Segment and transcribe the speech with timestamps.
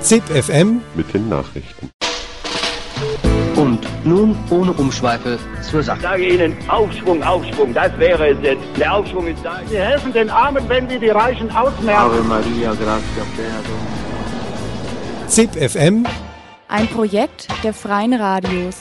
[0.00, 1.90] ZIP FM mit den Nachrichten.
[3.56, 6.00] Und nun ohne Umschweife zur Ich Sache.
[6.00, 8.62] sage Ihnen, Aufschwung, Aufschwung, das wäre es jetzt.
[8.78, 9.60] Der Aufschwung ist da.
[9.68, 12.26] Sie helfen den Armen, wenn sie die Reichen ausmerken.
[12.26, 13.22] Maria, grazie
[15.26, 16.06] ZIP FM
[16.68, 18.76] Ein Projekt der Freien Radios.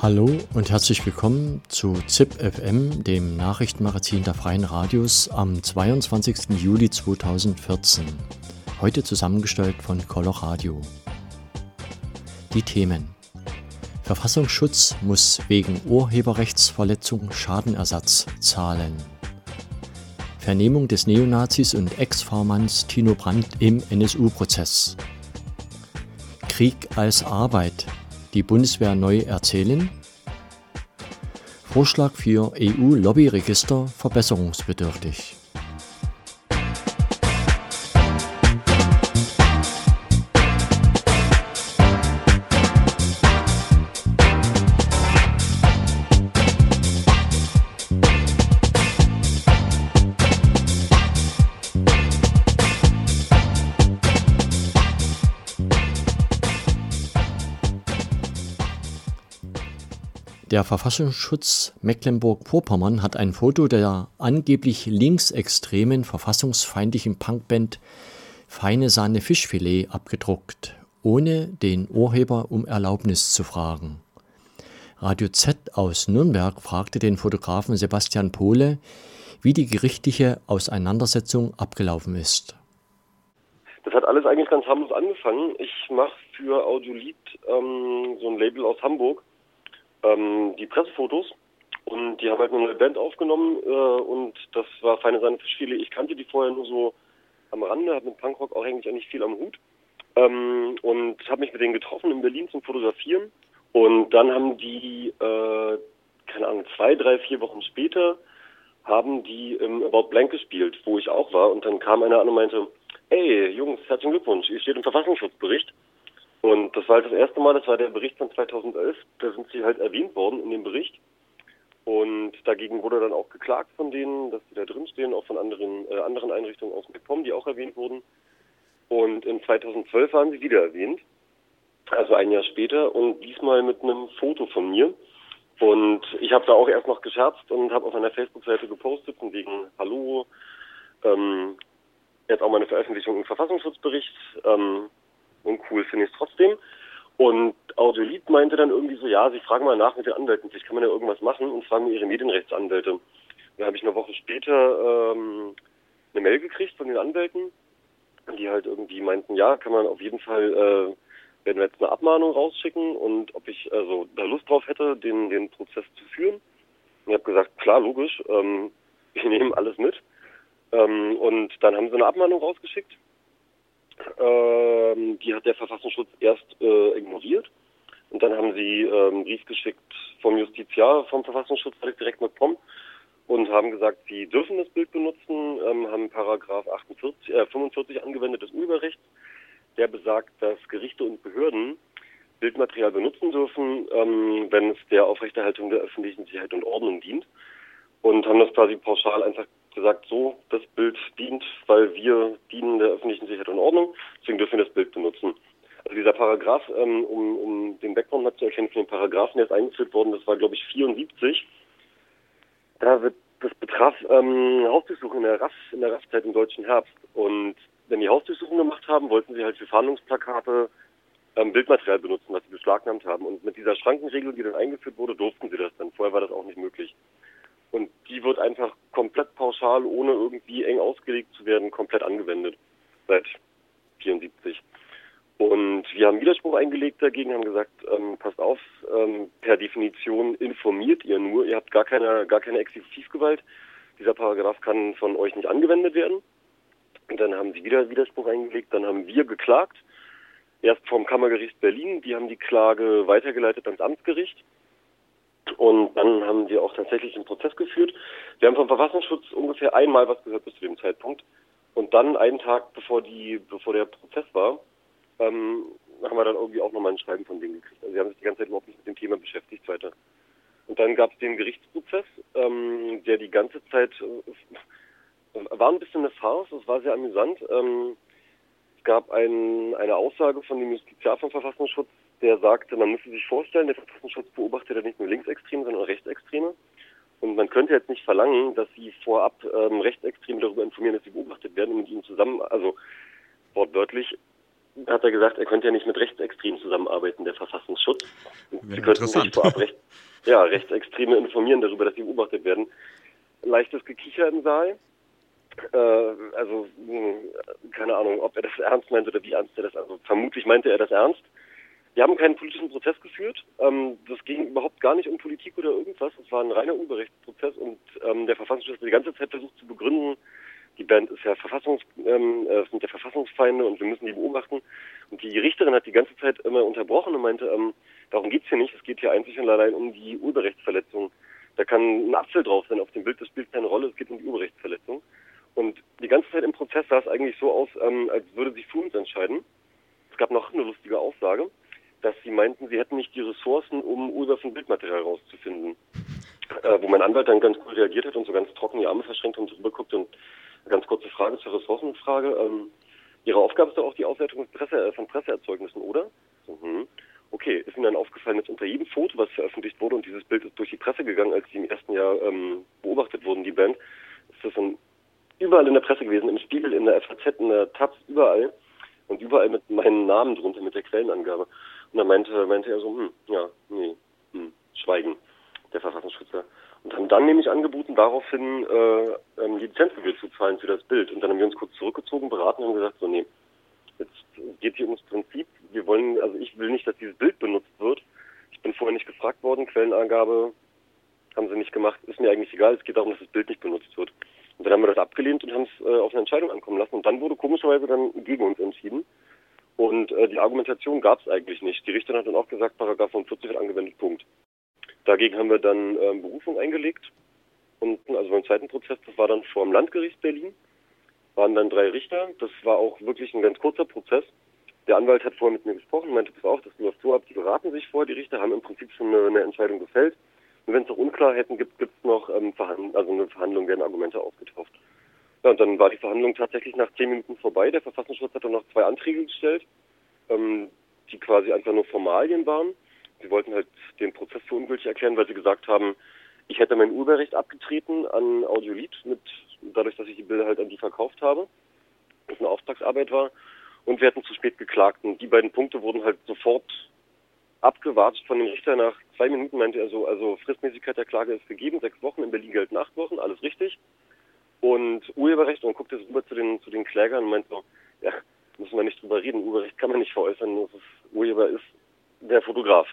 [0.00, 6.50] Hallo und herzlich willkommen zu ZIP FM, dem Nachrichtenmagazin der Freien Radios am 22.
[6.50, 8.04] Juli 2014.
[8.80, 10.80] Heute zusammengestellt von Coloradio.
[12.54, 13.08] Die Themen.
[14.04, 18.94] Verfassungsschutz muss wegen Urheberrechtsverletzung Schadenersatz zahlen.
[20.38, 24.96] Vernehmung des Neonazis und Ex-Fahrmanns Tino Brandt im NSU-Prozess.
[26.48, 27.84] Krieg als Arbeit.
[28.34, 29.88] Die Bundeswehr neu erzählen.
[31.64, 35.37] Vorschlag für EU-Lobbyregister verbesserungsbedürftig.
[60.58, 67.78] Der Verfassungsschutz Mecklenburg-Vorpommern hat ein Foto der angeblich linksextremen verfassungsfeindlichen Punkband
[68.48, 74.00] Feine Sahne Fischfilet abgedruckt, ohne den Urheber um Erlaubnis zu fragen.
[74.98, 78.78] Radio Z aus Nürnberg fragte den Fotografen Sebastian Pohle,
[79.40, 82.56] wie die gerichtliche Auseinandersetzung abgelaufen ist.
[83.84, 85.54] Das hat alles eigentlich ganz harmlos angefangen.
[85.60, 87.14] Ich mache für Audiolied
[87.46, 89.22] ähm, so ein Label aus Hamburg
[90.02, 91.32] ähm, die Pressefotos.
[91.84, 95.80] Und die haben halt eine neue Band aufgenommen äh, und das war Feine Sahne Fischfilet.
[95.80, 96.94] Ich kannte die vorher nur so
[97.50, 99.56] am Rande, habe mit Punkrock auch eigentlich nicht viel am Hut.
[100.16, 103.32] Ähm, und habe mich mit denen getroffen in Berlin zum Fotografieren.
[103.72, 105.78] Und dann haben die, äh,
[106.26, 108.18] keine Ahnung, zwei, drei, vier Wochen später
[108.84, 111.50] haben die im About Blank gespielt, wo ich auch war.
[111.52, 112.66] Und dann kam einer an und meinte,
[113.10, 115.72] ey Jungs, herzlichen Glückwunsch, ihr steht im Verfassungsschutzbericht
[116.42, 119.50] und das war halt das erste Mal, das war der Bericht von 2011, da sind
[119.50, 120.94] sie halt erwähnt worden in dem Bericht.
[121.84, 125.38] Und dagegen wurde dann auch geklagt von denen, dass sie da drin stehen, auch von
[125.38, 128.02] anderen, äh, anderen Einrichtungen aus MacPom, die auch erwähnt wurden.
[128.88, 131.00] Und in 2012 waren sie wieder erwähnt,
[131.90, 134.92] also ein Jahr später, und diesmal mit einem Foto von mir.
[135.60, 139.32] Und ich habe da auch erst noch gescherzt und habe auf meiner Facebook-Seite gepostet von
[139.32, 140.26] wegen Hallo,
[141.04, 141.56] ähm,
[142.28, 144.14] jetzt auch meine Veröffentlichung im Verfassungsschutzbericht.
[144.44, 144.90] Ähm,
[145.48, 146.56] uncool finde ich es trotzdem.
[147.18, 150.66] Und Audiolied meinte dann irgendwie so, ja, sie fragen mal nach mit den Anwälten, vielleicht
[150.66, 153.00] kann man ja irgendwas machen und fragen ihre Medienrechtsanwälte.
[153.56, 155.56] Dann habe ich eine Woche später ähm,
[156.14, 157.50] eine Mail gekriegt von den Anwälten,
[158.38, 161.90] die halt irgendwie meinten, ja, kann man auf jeden Fall, äh, werden wir jetzt eine
[161.90, 166.34] Abmahnung rausschicken und ob ich also da Lust drauf hätte, den, den Prozess zu führen.
[166.34, 168.70] Und ich habe gesagt, klar, logisch, ähm,
[169.14, 169.96] wir nehmen alles mit.
[170.70, 172.92] Ähm, und dann haben sie eine Abmahnung rausgeschickt.
[174.18, 177.50] Ähm, die hat der Verfassungsschutz erst äh, ignoriert.
[178.10, 179.92] Und dann haben sie ähm, einen Brief geschickt
[180.22, 182.56] vom Justiziar, vom Verfassungsschutz direkt mit POM
[183.26, 188.42] und haben gesagt, sie dürfen das Bild benutzen, ähm, haben Paragraph 48, äh, 45 angewendet
[188.42, 189.02] des Urheberrechts,
[189.76, 191.76] der besagt, dass Gerichte und Behörden
[192.40, 197.26] Bildmaterial benutzen dürfen, ähm, wenn es der Aufrechterhaltung der öffentlichen Sicherheit und Ordnung dient.
[198.00, 199.46] Und haben das quasi pauschal einfach
[199.78, 204.58] gesagt, so, das Bild dient, weil wir dienen der öffentlichen Sicherheit und Ordnung, deswegen dürfen
[204.58, 205.34] wir das Bild benutzen.
[205.84, 209.46] Also dieser Paragraph, ähm, um, um den Background mal zu erkennen von den Paragraphen, der
[209.46, 211.46] ist eingeführt worden, das war glaube ich 74.
[212.80, 216.92] Da wird das betraf ähm, Hausdurchsuchungen in der RAF, in der RAF-Zeit im deutschen Herbst.
[217.14, 217.54] Und
[217.88, 220.68] wenn die Hausdurchsuchungen gemacht haben, wollten sie halt für Fahndungsplakate
[221.36, 223.24] ähm, Bildmaterial benutzen, was sie beschlagnahmt haben.
[223.26, 225.92] Und mit dieser Schrankenregel, die dann eingeführt wurde, durften sie das dann.
[225.92, 226.94] Vorher war das auch nicht möglich.
[227.70, 232.56] Und die wird einfach komplett pauschal, ohne irgendwie eng ausgelegt zu werden, komplett angewendet.
[233.06, 233.24] Seit
[234.00, 234.60] 74.
[235.38, 238.58] Und wir haben Widerspruch eingelegt dagegen, haben gesagt, ähm, passt auf,
[238.92, 243.42] ähm, per Definition informiert ihr nur, ihr habt gar keine, gar keine Exekutivgewalt.
[244.00, 246.22] Dieser Paragraph kann von euch nicht angewendet werden.
[247.08, 249.76] Und dann haben sie wieder Widerspruch eingelegt, dann haben wir geklagt.
[250.60, 254.42] Erst vom Kammergericht Berlin, die haben die Klage weitergeleitet ans Amtsgericht.
[255.56, 257.92] Und dann haben wir auch tatsächlich einen Prozess geführt.
[258.38, 261.24] Wir haben vom Verfassungsschutz ungefähr einmal was gehört bis zu dem Zeitpunkt.
[261.74, 264.58] Und dann einen Tag bevor die, bevor der Prozess war,
[265.18, 265.64] ähm,
[266.02, 267.82] haben wir dann irgendwie auch nochmal ein Schreiben von denen gekriegt.
[267.82, 269.92] Also sie haben sich die ganze Zeit überhaupt nicht mit dem Thema beschäftigt weiter.
[270.66, 272.04] Und dann gab es den Gerichtsprozess,
[272.34, 277.38] ähm, der die ganze Zeit äh, war ein bisschen eine Farce, es war sehr amüsant.
[277.50, 277.96] Ähm,
[278.76, 281.88] es gab ein, eine Aussage von dem Justiziar vom Verfassungsschutz,
[282.22, 285.88] der sagte, man müsse sich vorstellen, der Verfassungsschutz beobachtet ja nicht nur Linksextreme, sondern auch
[285.88, 286.54] Rechtsextreme.
[287.20, 291.10] Und man könnte jetzt nicht verlangen, dass sie vorab ähm, Rechtsextreme darüber informieren, dass sie
[291.10, 292.76] beobachtet werden und mit ihnen zusammen, also
[293.54, 294.16] wortwörtlich
[294.86, 298.04] hat er gesagt, er könnte ja nicht mit Rechtsextremen zusammenarbeiten, der Verfassungsschutz.
[298.50, 299.74] Sie könnten sich vorab Recht,
[300.24, 302.66] ja, Rechtsextreme informieren darüber, dass sie beobachtet werden.
[303.42, 304.76] Leichtes Gekicher im Saal.
[305.72, 305.76] Äh,
[306.36, 307.14] also, mh,
[307.72, 310.70] keine Ahnung, ob er das ernst meint oder wie ernst er das, also vermutlich meinte
[310.70, 311.22] er das ernst.
[311.94, 313.44] Wir haben keinen politischen Prozess geführt.
[313.58, 316.12] Ähm, das ging überhaupt gar nicht um Politik oder irgendwas.
[316.22, 319.66] Es war ein reiner Urheberrechtsprozess und ähm, der Verfassungsschutz hat die ganze Zeit versucht zu
[319.66, 320.16] begründen,
[320.78, 324.62] die Band ist ja Verfassungs, ähm, äh, sind ja Verfassungsfeinde und wir müssen die beobachten.
[325.10, 327.74] Und die Richterin hat die ganze Zeit immer unterbrochen und meinte, ähm,
[328.10, 328.74] darum geht's hier nicht.
[328.74, 331.10] Es geht hier einzig und allein um die Urheberrechtsverletzung.
[331.56, 334.10] Da kann ein Apfel drauf sein auf dem Bild, das spielt keine Rolle, es geht
[334.10, 335.02] um die Urheberrechtsverletzung.
[335.56, 338.66] Und die ganze Zeit im Prozess sah es eigentlich so aus, ähm, als würde sich
[338.68, 339.44] für uns entscheiden.
[340.12, 341.50] Es gab noch eine lustige Aussage
[342.02, 345.76] dass sie meinten, sie hätten nicht die Ressourcen, um Ursache von Bildmaterial rauszufinden.
[346.62, 349.02] Äh, wo mein Anwalt dann ganz cool reagiert hat und so ganz trocken die Arme
[349.02, 350.08] verschränkt und drüber guckt und
[350.64, 352.28] eine ganz kurze Frage zur Ressourcenfrage.
[352.28, 352.70] Ähm,
[353.24, 356.10] Ihre Aufgabe ist doch auch die Auswertung Presse, äh, von Presseerzeugnissen, oder?
[356.46, 356.88] So, hm.
[357.30, 360.44] Okay, ist Ihnen dann aufgefallen, dass unter jedem Foto, was veröffentlicht wurde, und dieses Bild
[360.44, 363.76] ist durch die Presse gegangen, als sie im ersten Jahr ähm, beobachtet wurden, die Band,
[364.30, 364.78] ist das dann
[365.38, 368.52] überall in der Presse gewesen, im Spiegel, in der FAZ, in der Taz, überall.
[369.08, 371.46] Und überall mit meinem Namen drunter, mit der Quellenangabe.
[371.92, 373.94] Und dann meinte, meinte er so, hm, ja, nee,
[374.32, 375.16] hm, Schweigen,
[375.72, 376.44] der Verfassungsschützer.
[376.84, 381.10] Und haben dann nämlich angeboten, daraufhin äh, ähm, Lizenzgebühr zu zahlen für das Bild.
[381.10, 383.26] Und dann haben wir uns kurz zurückgezogen, beraten und gesagt, so, nee,
[383.98, 384.12] jetzt
[384.60, 385.46] geht hier ums Prinzip.
[385.72, 388.00] Wir wollen, also ich will nicht, dass dieses Bild benutzt wird.
[388.52, 390.52] Ich bin vorher nicht gefragt worden, Quellenangabe
[391.36, 393.60] haben sie nicht gemacht, ist mir eigentlich egal, es geht darum, dass das Bild nicht
[393.60, 394.12] benutzt wird.
[394.58, 396.96] Und dann haben wir das abgelehnt und haben es äh, auf eine Entscheidung ankommen lassen.
[396.96, 399.04] Und dann wurde komischerweise dann gegen uns entschieden.
[399.78, 401.86] Und äh, die Argumentation gab es eigentlich nicht.
[401.86, 404.26] Die Richterin hat dann auch gesagt, Paragraph 45 wird angewendet, Punkt.
[405.04, 407.12] Dagegen haben wir dann ähm, Berufung eingelegt.
[407.78, 410.52] Und also beim zweiten Prozess, das war dann vor dem Landgericht Berlin,
[411.36, 412.28] waren dann drei Richter.
[412.40, 414.24] Das war auch wirklich ein ganz kurzer Prozess.
[414.88, 417.34] Der Anwalt hat vorher mit mir gesprochen, meinte, pass auf, das läuft so ab, die
[417.34, 420.16] beraten sich vor, die Richter haben im Prinzip schon eine, eine Entscheidung gefällt.
[420.66, 423.82] Und wenn es noch Unklarheiten gibt, gibt es noch ähm, Verhand also eine Verhandlung, werden
[423.82, 424.37] Argumente ausgetauscht.
[425.48, 427.70] Ja, und dann war die Verhandlung tatsächlich nach zehn Minuten vorbei.
[427.70, 429.64] Der Verfassungsschutz hat dann noch zwei Anträge gestellt,
[430.28, 430.68] ähm,
[431.10, 432.74] die quasi einfach nur Formalien waren.
[433.22, 433.66] Sie wollten halt
[433.98, 435.96] den Prozess für ungültig erklären, weil sie gesagt haben,
[436.48, 439.20] ich hätte mein Urheberrecht abgetreten an Audiolied, mit,
[439.62, 441.48] dadurch, dass ich die Bilder halt an die verkauft habe,
[442.26, 443.30] das eine Auftragsarbeit war.
[443.86, 445.02] Und wir hätten zu spät geklagt.
[445.02, 446.70] Und die beiden Punkte wurden halt sofort
[447.62, 448.76] abgewartet von dem Richter.
[448.76, 452.30] Nach zwei Minuten meinte er so, also Fristmäßigkeit der Klage ist gegeben, sechs Wochen, in
[452.30, 453.78] Berlin gelten acht Wochen, alles richtig
[454.60, 457.62] und Urheberrecht und guckt jetzt rüber zu den, zu den Klägern und meint so,
[458.00, 458.12] ja,
[458.58, 461.64] müssen wir nicht drüber reden, Urheberrecht kann man nicht veräußern, nur das Urheber ist
[462.20, 462.86] der Fotograf.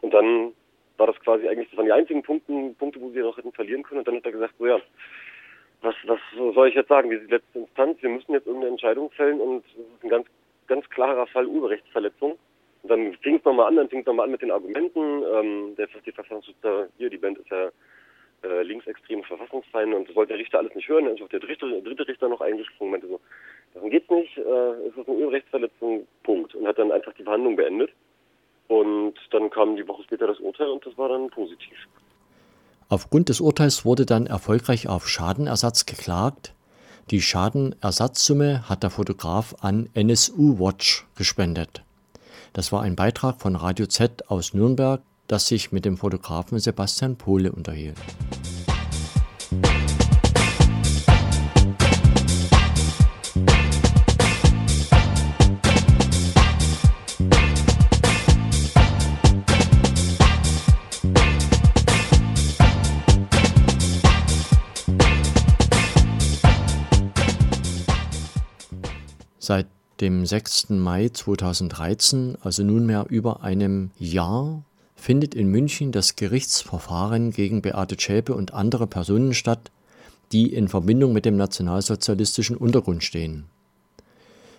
[0.00, 0.52] Und dann
[0.96, 3.82] war das quasi eigentlich, das waren die einzigen Punkte, Punkte, wo sie noch hätten verlieren
[3.82, 4.80] können und dann hat er gesagt, so ja,
[5.82, 6.20] was, was
[6.54, 9.40] soll ich jetzt sagen, wir sind die letzte Instanz, wir müssen jetzt irgendeine Entscheidung fällen
[9.40, 10.26] und es ist ein ganz,
[10.68, 12.38] ganz klarer Fall Urheberrechtsverletzung.
[12.82, 15.76] Und dann fing es nochmal an, dann fing es nochmal an mit den Argumenten, ähm,
[15.76, 17.70] der, die Verfassungsschützer, hier, die Band ist ja
[18.42, 21.04] äh, linksextreme Verfassungsfeinde und das wollte der Richter alles nicht hören.
[21.04, 23.20] Dann ist auch der dritte, dritte Richter noch eingesprungen und meinte so,
[23.74, 26.54] darum geht's nicht, äh, es ist eine Urheberrechtsverletzung, Punkt.
[26.54, 27.90] Und hat dann einfach die Verhandlung beendet.
[28.68, 31.76] Und dann kam die Woche später das Urteil und das war dann positiv.
[32.88, 36.54] Aufgrund des Urteils wurde dann erfolgreich auf Schadenersatz geklagt.
[37.10, 41.82] Die Schadenersatzsumme hat der Fotograf an NSU Watch gespendet.
[42.52, 47.16] Das war ein Beitrag von Radio Z aus Nürnberg das sich mit dem Fotografen Sebastian
[47.16, 47.96] Pohle unterhielt.
[69.38, 69.66] Seit
[70.00, 70.70] dem 6.
[70.70, 74.62] Mai 2013, also nunmehr über einem Jahr,
[75.02, 79.72] findet in München das Gerichtsverfahren gegen Beate Zschäpe und andere Personen statt,
[80.30, 83.46] die in Verbindung mit dem nationalsozialistischen Untergrund stehen.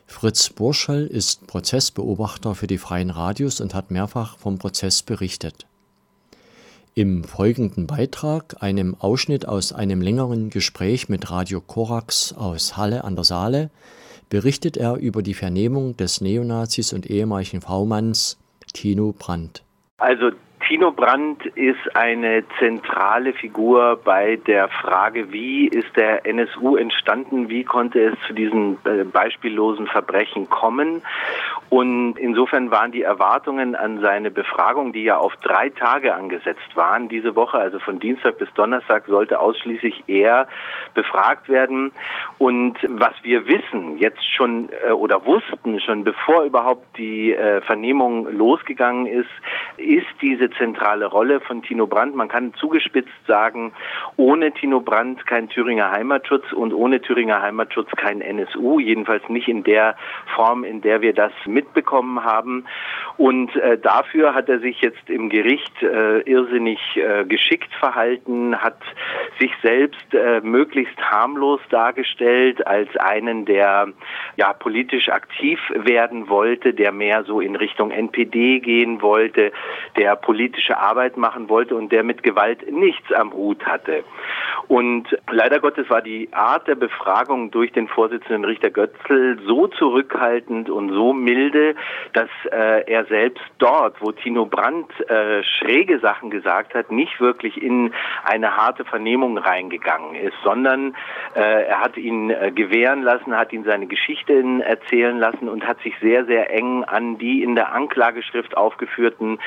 [0.06, 5.66] Fritz Burschall ist Prozessbeobachter für die Freien Radios und hat mehrfach vom Prozess berichtet.
[6.94, 13.16] Im folgenden Beitrag, einem Ausschnitt aus einem längeren Gespräch mit Radio Korax aus Halle an
[13.16, 13.72] der Saale,
[14.28, 18.38] berichtet er über die Vernehmung des Neonazis und ehemaligen V-Manns
[18.74, 19.64] Tino Brandt.
[19.98, 20.32] Also
[20.68, 27.64] Tino Brandt ist eine zentrale Figur bei der Frage, wie ist der NSU entstanden, wie
[27.64, 31.02] konnte es zu diesen äh, beispiellosen Verbrechen kommen.
[31.74, 37.10] Und insofern waren die Erwartungen an seine Befragung, die ja auf drei Tage angesetzt waren,
[37.10, 40.48] diese Woche, also von Dienstag bis Donnerstag, sollte ausschließlich er
[40.94, 41.92] befragt werden.
[42.38, 48.32] Und was wir wissen, jetzt schon äh, oder wussten schon bevor überhaupt die äh, Vernehmung
[48.32, 49.32] losgegangen ist,
[49.78, 52.16] ist diese zentrale Rolle von Tino Brandt.
[52.16, 53.74] Man kann zugespitzt sagen,
[54.16, 59.64] ohne Tino Brandt kein Thüringer Heimatschutz und ohne Thüringer Heimatschutz kein NSU, jedenfalls nicht in
[59.64, 59.96] der
[60.36, 61.32] Form, in der wir das
[61.64, 62.66] mitbekommen haben.
[63.18, 68.80] Und äh, dafür hat er sich jetzt im Gericht äh, irrsinnig äh, geschickt verhalten, hat
[69.40, 73.90] sich selbst äh, möglichst harmlos dargestellt als einen, der
[74.36, 79.52] ja politisch aktiv werden wollte, der mehr so in Richtung NPD gehen wollte,
[79.98, 84.04] der politische Arbeit machen wollte und der mit Gewalt nichts am Hut hatte.
[84.68, 90.70] Und leider Gottes war die Art der Befragung durch den Vorsitzenden Richter Götzl so zurückhaltend
[90.70, 91.76] und so milde,
[92.14, 97.62] dass äh, er selbst dort, wo Tino Brandt äh, schräge Sachen gesagt hat, nicht wirklich
[97.62, 100.96] in eine harte Vernehmung reingegangen ist, sondern
[101.36, 105.82] äh, er hat ihn äh, gewähren lassen, hat ihn seine Geschichten erzählen lassen und hat
[105.82, 109.40] sich sehr, sehr eng an die in der Anklageschrift aufgeführten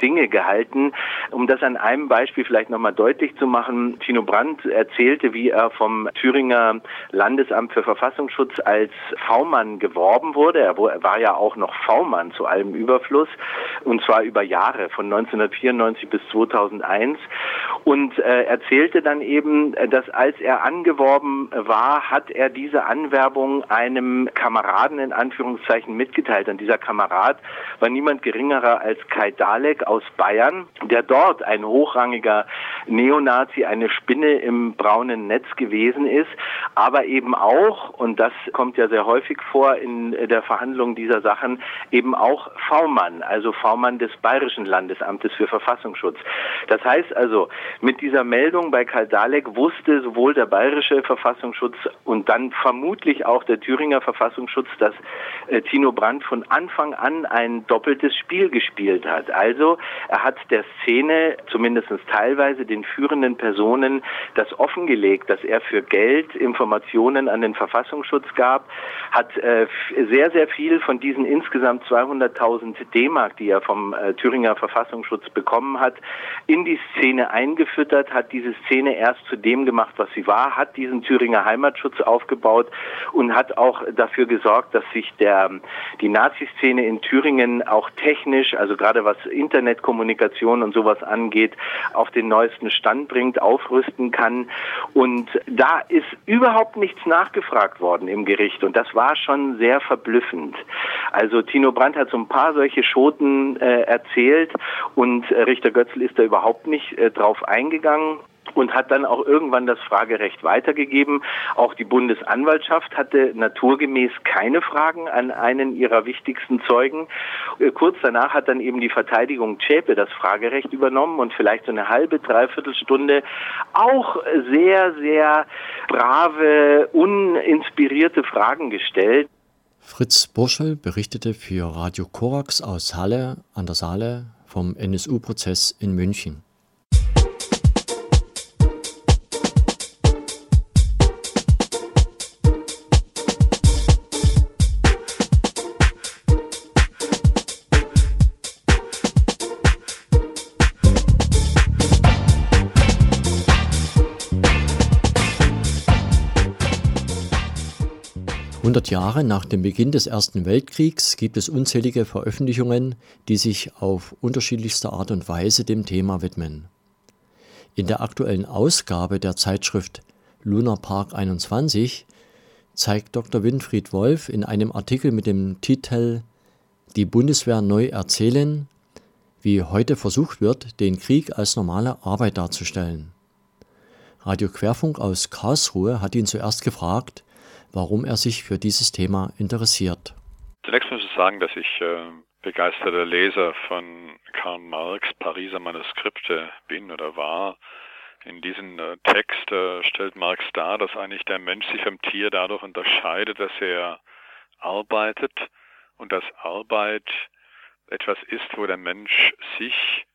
[0.00, 0.92] Dinge gehalten.
[1.30, 5.70] Um das an einem Beispiel vielleicht nochmal deutlich zu machen, Tino Brandt erzählte, wie er
[5.70, 6.80] vom Thüringer
[7.10, 8.92] Landesamt für Verfassungsschutz als
[9.26, 10.60] V-Mann geworben wurde.
[10.60, 13.28] Er war ja auch noch V-Mann zu allem Überfluss
[13.84, 17.18] und zwar über Jahre von 1994 bis 2001
[17.84, 24.28] und äh, erzählte dann eben, dass als er angeworben war, hat er diese Anwerbung einem
[24.34, 26.48] Kameraden in Anführungszeichen mitgeteilt.
[26.48, 27.38] Und dieser Kamerad
[27.80, 32.46] war niemand geringerer als Kai Dalek aus Bayern, der dort ein hochrangiger
[32.86, 36.30] Neonazi, eine Spinne im braunen Netz gewesen ist,
[36.74, 41.62] aber eben auch, und das kommt ja sehr häufig vor in der Verhandlung dieser Sachen,
[41.90, 46.18] eben auch V-Mann, also V-Mann des Bayerischen Landesamtes für Verfassungsschutz.
[46.68, 47.48] Das heißt also,
[47.80, 53.44] mit dieser Meldung bei Karl Dalek wusste sowohl der Bayerische Verfassungsschutz und dann vermutlich auch
[53.44, 54.94] der Thüringer Verfassungsschutz, dass
[55.46, 59.30] äh, Tino Brandt von Anfang an ein doppeltes Spiel gespielt hat.
[59.30, 64.02] Also er hat der Szene zumindest teilweise den führenden Personen
[64.34, 68.68] das offengelegt, dass er für Geld Informationen an den Verfassungsschutz gab,
[69.10, 69.66] hat äh,
[70.10, 75.80] sehr, sehr viel von diesen insgesamt 200.000 D-Mark, die er vom äh, Thüringer Verfassungsschutz bekommen
[75.80, 75.94] hat,
[76.46, 80.76] in die Szene eingefüttert, hat diese Szene erst zu dem gemacht, was sie war, hat
[80.76, 82.68] diesen Thüringer Heimatschutz aufgebaut
[83.12, 85.50] und hat auch dafür gesorgt, dass sich der,
[86.00, 91.52] die Nazi-Szene in Thüringen auch technisch, also gerade was Internetkommunikation und sowas angeht,
[91.94, 94.48] auf den neuesten Stand bringt, aufrüsten kann.
[94.94, 98.64] Und da ist überhaupt nichts nachgefragt worden im Gericht.
[98.64, 100.56] Und das war schon sehr verblüffend.
[101.12, 104.50] Also Tino Brandt hat so ein paar solche Schoten äh, erzählt
[104.94, 108.18] und äh, Richter Götzl ist da überhaupt nicht äh, drauf eingegangen
[108.54, 111.22] und hat dann auch irgendwann das Fragerecht weitergegeben.
[111.54, 117.08] Auch die Bundesanwaltschaft hatte naturgemäß keine Fragen an einen ihrer wichtigsten Zeugen.
[117.58, 121.72] Äh, kurz danach hat dann eben die Verteidigung Zschäpe das Fragerecht übernommen und vielleicht so
[121.72, 123.22] eine halbe, dreiviertel Stunde
[123.74, 124.16] auch
[124.50, 125.46] sehr, sehr
[125.88, 129.28] brave, uninspirierte Fragen gestellt.
[129.84, 136.42] Fritz Burschel berichtete für Radio Korax aus Halle an der Saale vom NSU-Prozess in München.
[158.62, 162.94] 100 Jahre nach dem Beginn des Ersten Weltkriegs gibt es unzählige Veröffentlichungen,
[163.26, 166.66] die sich auf unterschiedlichste Art und Weise dem Thema widmen.
[167.74, 170.02] In der aktuellen Ausgabe der Zeitschrift
[170.44, 172.06] Lunar Park 21
[172.74, 173.42] zeigt Dr.
[173.42, 176.22] Winfried Wolf in einem Artikel mit dem Titel
[176.94, 178.68] Die Bundeswehr neu erzählen,
[179.40, 183.10] wie heute versucht wird, den Krieg als normale Arbeit darzustellen.
[184.20, 187.24] Radio Querfunk aus Karlsruhe hat ihn zuerst gefragt,
[187.72, 190.14] warum er sich für dieses Thema interessiert.
[190.64, 192.10] Zunächst muss ich sagen, dass ich äh,
[192.42, 197.56] begeisterter Leser von Karl Marx Pariser Manuskripte bin oder war.
[198.24, 202.30] In diesem äh, Text äh, stellt Marx dar, dass eigentlich der Mensch sich vom Tier
[202.30, 204.00] dadurch unterscheidet, dass er
[204.58, 205.32] arbeitet
[205.96, 207.08] und dass Arbeit
[207.88, 209.74] etwas ist, wo der Mensch sich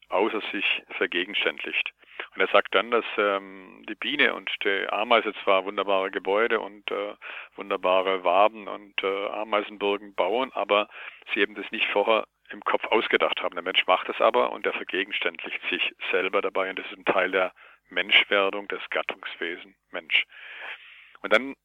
[0.10, 0.66] außer sich
[0.98, 1.92] vergegenständlicht.
[2.38, 6.92] Und er sagt dann, dass ähm, die Biene und die Ameise zwar wunderbare Gebäude und
[6.92, 7.16] äh,
[7.56, 10.88] wunderbare Waben und äh, Ameisenburgen bauen, aber
[11.34, 13.56] sie eben das nicht vorher im Kopf ausgedacht haben.
[13.56, 17.06] Der Mensch macht es aber und er vergegenständlicht sich selber dabei und das ist ein
[17.06, 17.54] Teil der
[17.90, 20.26] Menschwerdung des Gattungswesen Mensch.
[21.24, 21.56] Und dann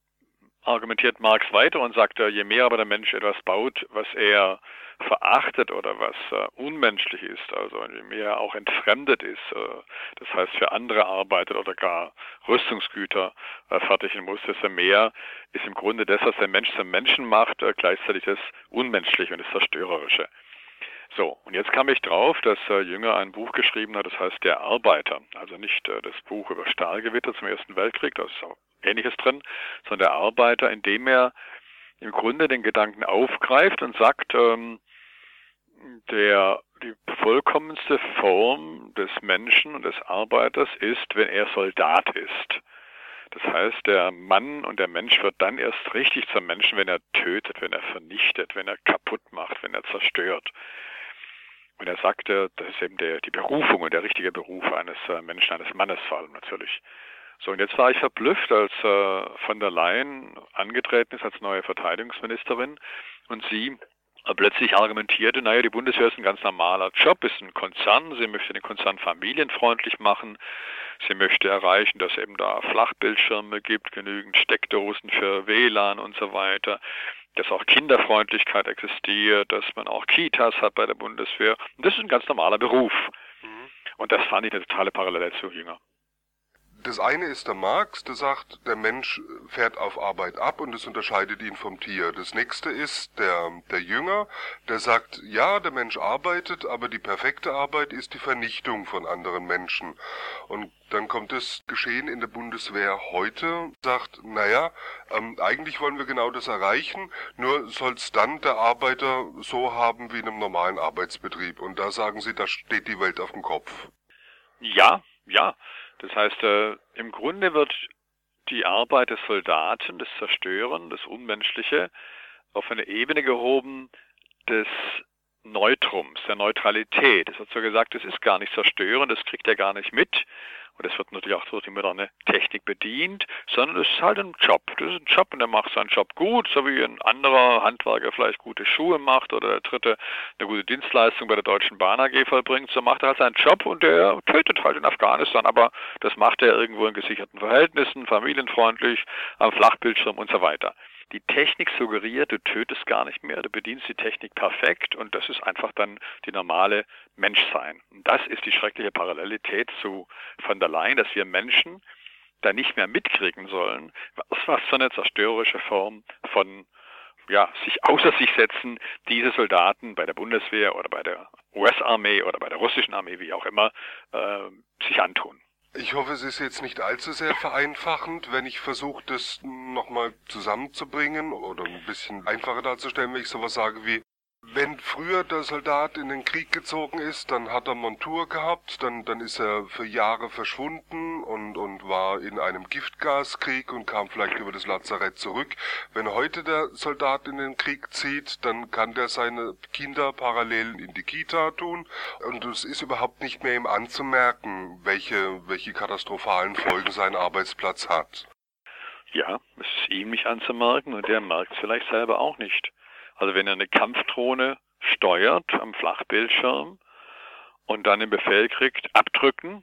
[0.65, 4.61] argumentiert Marx weiter und sagt, je mehr aber der Mensch etwas baut, was er
[5.03, 9.83] verachtet oder was äh, unmenschlich ist, also je mehr er auch entfremdet ist, äh,
[10.17, 12.13] das heißt für andere arbeitet oder gar
[12.49, 13.33] Rüstungsgüter
[13.71, 15.13] äh, fertigen muss, desto mehr
[15.53, 18.39] ist im Grunde das, was der Mensch zum Menschen macht, äh, gleichzeitig das
[18.71, 20.29] Unmenschliche und das Zerstörerische.
[21.17, 24.43] So, und jetzt kam ich drauf, dass äh, Jünger ein Buch geschrieben hat, das heißt
[24.45, 25.21] Der Arbeiter.
[25.35, 29.43] Also nicht äh, das Buch über Stahlgewitter zum Ersten Weltkrieg, da ist auch Ähnliches drin,
[29.89, 31.33] sondern der Arbeiter, indem er
[32.01, 34.81] im Grunde den Gedanken aufgreift und sagt, ähm,
[36.11, 42.61] der, die vollkommenste Form des Menschen und des Arbeiters ist, wenn er Soldat ist.
[43.31, 47.01] Das heißt, der Mann und der Mensch wird dann erst richtig zum Menschen, wenn er
[47.15, 50.51] tötet, wenn er vernichtet, wenn er kaputt macht, wenn er zerstört.
[51.79, 55.23] Und er sagte, das ist eben der, die Berufung und der richtige Beruf eines äh,
[55.23, 56.83] Menschen, eines Mannes vor allem natürlich.
[57.41, 61.63] So, und jetzt war ich verblüfft, als äh, von der Leyen angetreten ist als neue
[61.63, 62.79] Verteidigungsministerin
[63.29, 63.77] und sie
[64.37, 68.53] plötzlich argumentierte, naja, die Bundeswehr ist ein ganz normaler Job, ist ein Konzern, sie möchte
[68.53, 70.39] den Konzern familienfreundlich machen,
[71.09, 76.79] sie möchte erreichen, dass eben da Flachbildschirme gibt, genügend Steckdosen für WLAN und so weiter
[77.35, 81.57] dass auch Kinderfreundlichkeit existiert, dass man auch Kitas hat bei der Bundeswehr.
[81.77, 82.93] Und das ist ein ganz normaler Beruf.
[83.43, 83.71] Mhm.
[83.97, 85.79] Und das fand ich eine totale Parallele zu Jünger.
[86.85, 90.85] Das eine ist der Marx, der sagt, der Mensch fährt auf Arbeit ab und es
[90.85, 92.11] unterscheidet ihn vom Tier.
[92.11, 94.27] Das nächste ist der, der Jünger,
[94.69, 99.45] der sagt, ja, der Mensch arbeitet, aber die perfekte Arbeit ist die Vernichtung von anderen
[99.47, 99.97] Menschen.
[100.49, 104.73] Und dann kommt das Geschehen in der Bundeswehr heute, sagt, naja,
[105.11, 110.13] ähm, eigentlich wollen wir genau das erreichen, nur soll es dann der Arbeiter so haben
[110.13, 111.61] wie in einem normalen Arbeitsbetrieb.
[111.61, 113.71] Und da sagen sie, da steht die Welt auf dem Kopf.
[114.59, 115.55] Ja, ja.
[116.03, 117.73] Das heißt, äh, im Grunde wird
[118.51, 121.91] die Arbeit des Soldaten, das Zerstören, das Unmenschliche,
[122.53, 123.89] auf eine Ebene gehoben
[124.49, 124.67] des
[125.45, 127.29] Neutrums, der Neutralität.
[127.29, 130.25] Es wird so gesagt, es ist gar nicht zerstören, das kriegt er gar nicht mit.
[130.79, 134.35] Und es wird natürlich auch durch die moderne Technik bedient, sondern es ist halt ein
[134.41, 134.63] Job.
[134.79, 138.11] Das ist ein Job und der macht seinen Job gut, so wie ein anderer Handwerker
[138.13, 139.99] vielleicht gute Schuhe macht oder der dritte
[140.39, 142.71] eine gute Dienstleistung bei der Deutschen Bahn AG vollbringt.
[142.71, 146.41] So macht er halt seinen Job und der tötet halt in Afghanistan, aber das macht
[146.41, 149.05] er irgendwo in gesicherten Verhältnissen, familienfreundlich,
[149.39, 150.75] am Flachbildschirm und so weiter.
[151.13, 155.29] Die Technik suggeriert, du tötest gar nicht mehr, du bedienst die Technik perfekt und das
[155.29, 156.85] ist einfach dann die normale
[157.17, 157.81] Menschsein.
[157.91, 160.07] Und das ist die schreckliche Parallelität zu
[160.43, 161.83] von der Leyen, dass wir Menschen
[162.43, 166.67] da nicht mehr mitkriegen sollen, was, was für eine zerstörerische Form von
[167.29, 172.39] ja, sich außer sich setzen, diese Soldaten bei der Bundeswehr oder bei der US-Armee oder
[172.39, 173.71] bei der russischen Armee, wie auch immer,
[174.13, 174.51] äh,
[174.87, 175.41] sich antun.
[175.75, 181.33] Ich hoffe, es ist jetzt nicht allzu sehr vereinfachend, wenn ich versuche, das nochmal zusammenzubringen
[181.33, 184.03] oder ein bisschen einfacher darzustellen, wenn ich sowas sage wie,
[184.55, 189.05] wenn früher der Soldat in den Krieg gezogen ist, dann hat er Montur gehabt, dann,
[189.05, 194.39] dann ist er für Jahre verschwunden und, und war in einem Giftgaskrieg und kam vielleicht
[194.39, 195.57] über das Lazarett zurück.
[195.95, 200.93] Wenn heute der Soldat in den Krieg zieht, dann kann der seine Kinder parallel in
[200.93, 201.89] die Kita tun
[202.27, 208.29] und es ist überhaupt nicht mehr ihm anzumerken, welche, welche katastrophalen Folgen sein Arbeitsplatz hat.
[209.13, 212.73] Ja, es ist ihm nicht anzumerken und der merkt es vielleicht selber auch nicht.
[213.23, 216.81] Also wenn er eine Kampfdrohne steuert am Flachbildschirm
[217.67, 219.61] und dann den Befehl kriegt, abdrücken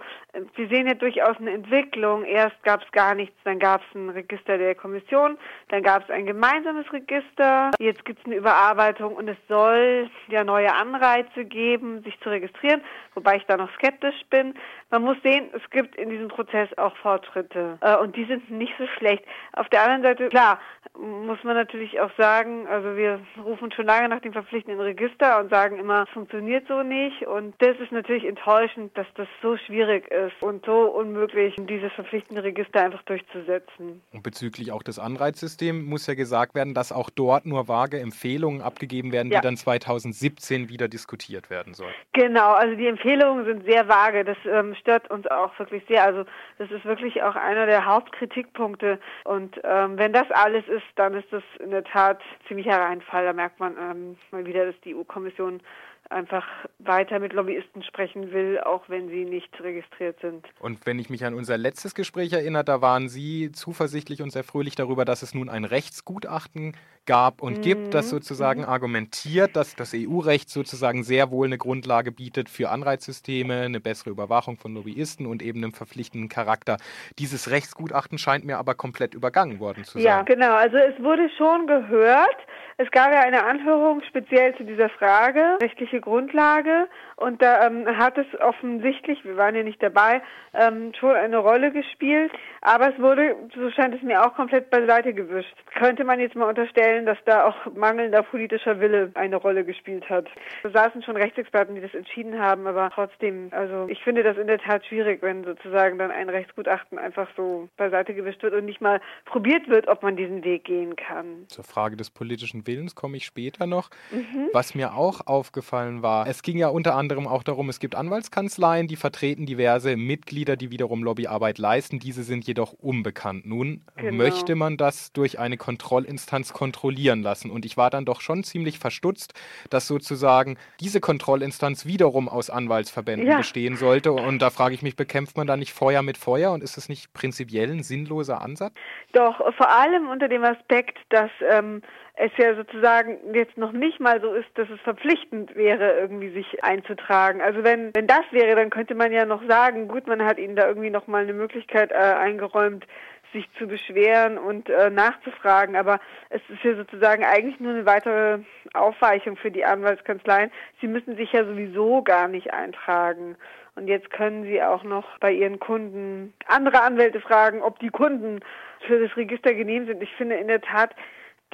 [0.55, 2.25] wir sehen ja durchaus eine Entwicklung.
[2.25, 5.37] Erst gab es gar nichts, dann gab es ein Register der Kommission,
[5.69, 10.43] dann gab es ein gemeinsames Register, jetzt gibt es eine Überarbeitung und es soll ja
[10.43, 12.81] neue Anreize geben, sich zu registrieren,
[13.13, 14.55] wobei ich da noch skeptisch bin.
[14.89, 18.73] Man muss sehen, es gibt in diesem Prozess auch Fortschritte äh, und die sind nicht
[18.79, 19.23] so schlecht.
[19.53, 20.59] Auf der anderen Seite, klar,
[20.97, 25.49] muss man natürlich auch sagen, also wir rufen schon lange nach dem verpflichtenden Register und
[25.49, 30.09] sagen immer, es funktioniert so nicht und das ist natürlich enttäuschend, dass das so schwierig
[30.11, 34.01] ist ist und so unmöglich, dieses verpflichtende Register einfach durchzusetzen.
[34.11, 38.61] Und bezüglich auch des Anreizsystems muss ja gesagt werden, dass auch dort nur vage Empfehlungen
[38.61, 39.39] abgegeben werden, ja.
[39.39, 41.93] die dann 2017 wieder diskutiert werden sollen.
[42.13, 44.23] Genau, also die Empfehlungen sind sehr vage.
[44.23, 46.03] Das ähm, stört uns auch wirklich sehr.
[46.03, 46.25] Also
[46.57, 48.99] das ist wirklich auch einer der Hauptkritikpunkte.
[49.25, 53.25] Und ähm, wenn das alles ist, dann ist das in der Tat ziemlicher Reinfall.
[53.25, 55.61] Da merkt man ähm, mal wieder, dass die EU-Kommission
[56.09, 56.45] einfach
[56.79, 60.45] weiter mit Lobbyisten sprechen will, auch wenn sie nicht registriert sind.
[60.59, 64.43] Und wenn ich mich an unser letztes Gespräch erinnere, da waren Sie zuversichtlich und sehr
[64.43, 67.61] fröhlich darüber, dass es nun ein Rechtsgutachten gab und mhm.
[67.61, 68.69] gibt, das sozusagen mhm.
[68.69, 74.57] argumentiert, dass das EU-Recht sozusagen sehr wohl eine Grundlage bietet für Anreizsysteme, eine bessere Überwachung
[74.57, 76.77] von Lobbyisten und eben einen verpflichtenden Charakter.
[77.19, 80.03] Dieses Rechtsgutachten scheint mir aber komplett übergangen worden zu sein.
[80.03, 80.53] Ja, genau.
[80.53, 82.37] Also es wurde schon gehört.
[82.77, 85.57] Es gab ja eine Anhörung speziell zu dieser Frage,
[85.93, 86.87] rechtliche Grundlage.
[87.15, 90.21] Und da ähm, hat es offensichtlich, wir waren ja nicht dabei,
[90.53, 92.31] ähm, schon eine Rolle gespielt.
[92.61, 95.55] Aber es wurde, so scheint es mir auch, komplett beiseite gewischt.
[95.77, 100.27] Könnte man jetzt mal unterstellen, dass da auch mangelnder politischer Wille eine Rolle gespielt hat.
[100.63, 104.47] Da saßen schon Rechtsexperten, die das entschieden haben, aber trotzdem, also ich finde das in
[104.47, 108.81] der Tat schwierig, wenn sozusagen dann ein Rechtsgutachten einfach so beiseite gewischt wird und nicht
[108.81, 111.45] mal probiert wird, ob man diesen Weg gehen kann.
[111.47, 113.89] Zur Frage des politischen Willens komme ich später noch.
[114.11, 114.49] Mhm.
[114.53, 118.87] Was mir auch aufgefallen war, es ging ja unter anderem auch darum, es gibt Anwaltskanzleien,
[118.87, 121.99] die vertreten diverse Mitglieder, die wiederum Lobbyarbeit leisten.
[121.99, 123.45] Diese sind jedoch unbekannt.
[123.45, 124.11] Nun genau.
[124.11, 127.51] möchte man das durch eine Kontrollinstanz kontrollieren lassen.
[127.51, 129.33] Und ich war dann doch schon ziemlich verdutzt,
[129.69, 133.37] dass sozusagen diese Kontrollinstanz wiederum aus Anwaltsverbänden ja.
[133.37, 134.11] bestehen sollte.
[134.11, 136.51] Und da frage ich mich, bekämpft man da nicht Feuer mit Feuer?
[136.51, 138.73] Und ist das nicht prinzipiell ein sinnloser Ansatz?
[139.11, 141.81] Doch, vor allem unter dem Aspekt, dass ähm,
[142.15, 146.63] es ja sozusagen jetzt noch nicht mal so ist, dass es verpflichtend wäre, irgendwie sich
[146.63, 147.41] einzutragen.
[147.41, 150.55] Also wenn, wenn das wäre, dann könnte man ja noch sagen, gut, man hat ihnen
[150.55, 152.85] da irgendwie noch mal eine Möglichkeit äh, eingeräumt,
[153.33, 155.75] sich zu beschweren und äh, nachzufragen.
[155.75, 155.99] Aber
[156.29, 158.39] es ist ja sozusagen eigentlich nur eine weitere
[158.75, 160.51] Aufweichung für die Anwaltskanzleien.
[160.81, 163.35] Sie müssen sich ja sowieso gar nicht eintragen.
[163.75, 168.39] Und jetzt können Sie auch noch bei Ihren Kunden andere Anwälte fragen, ob die Kunden
[168.85, 170.03] für das Register genehm sind.
[170.03, 170.91] Ich finde in der Tat,